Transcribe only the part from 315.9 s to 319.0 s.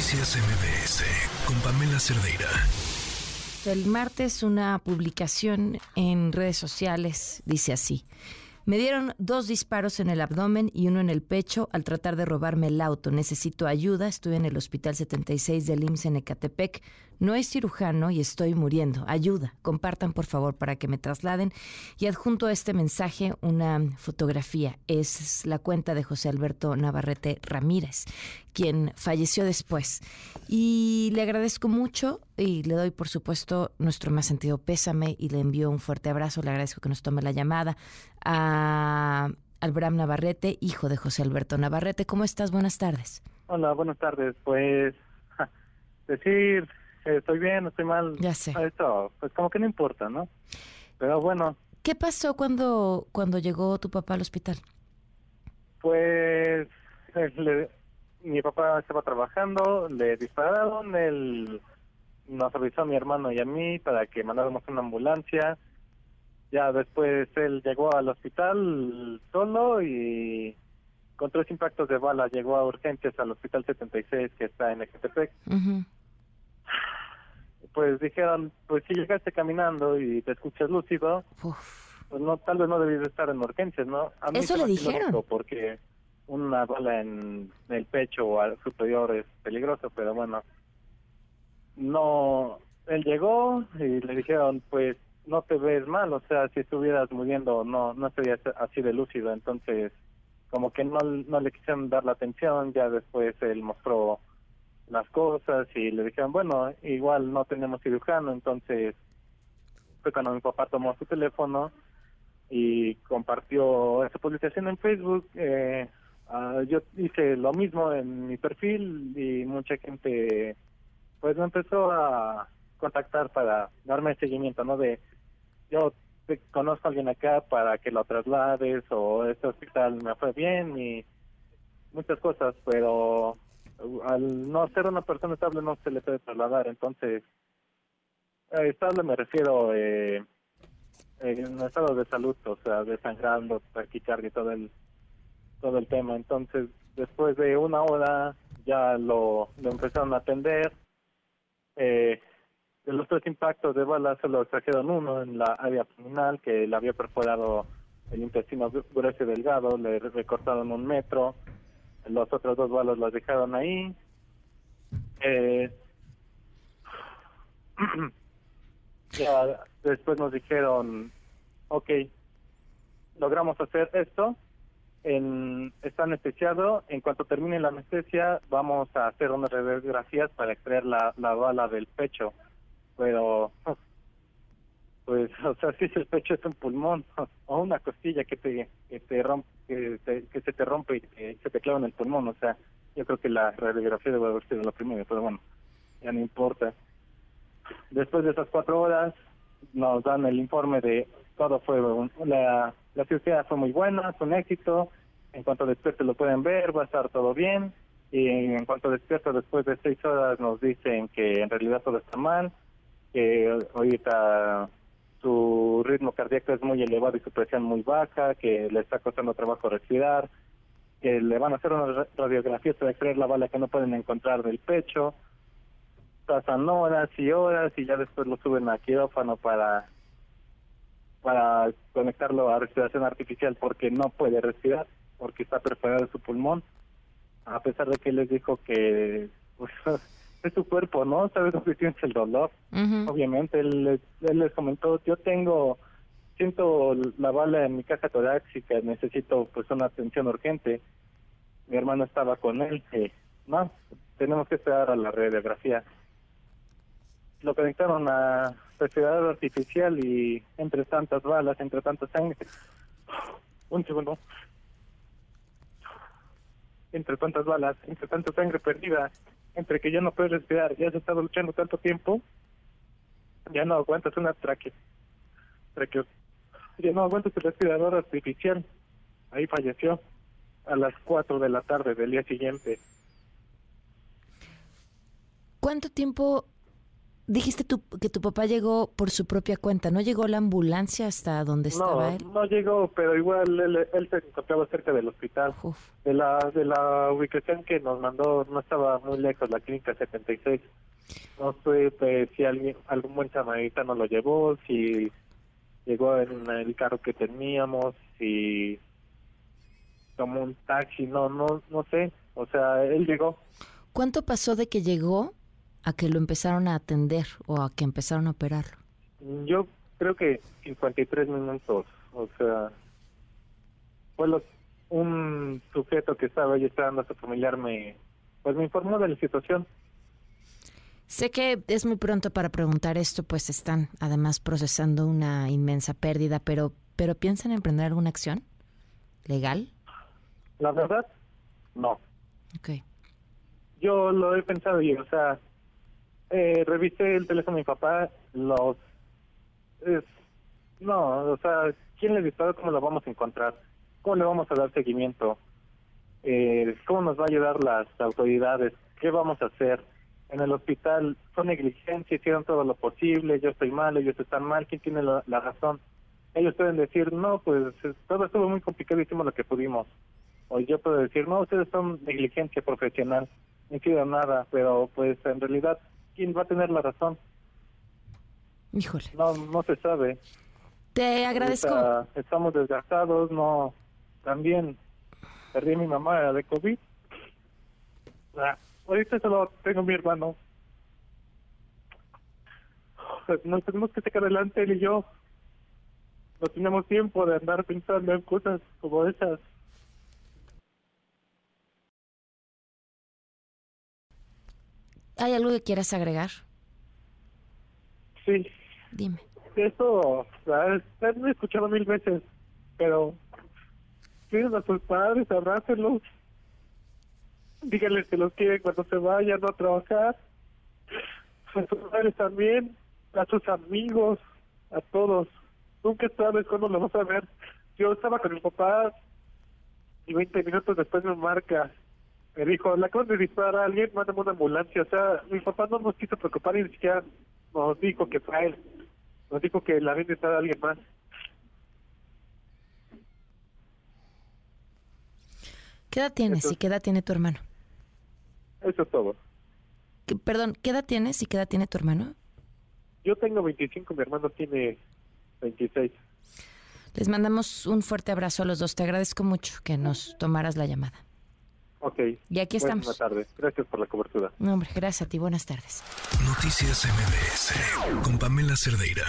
que lo empezaron a atender o a que empezaron a operarlo?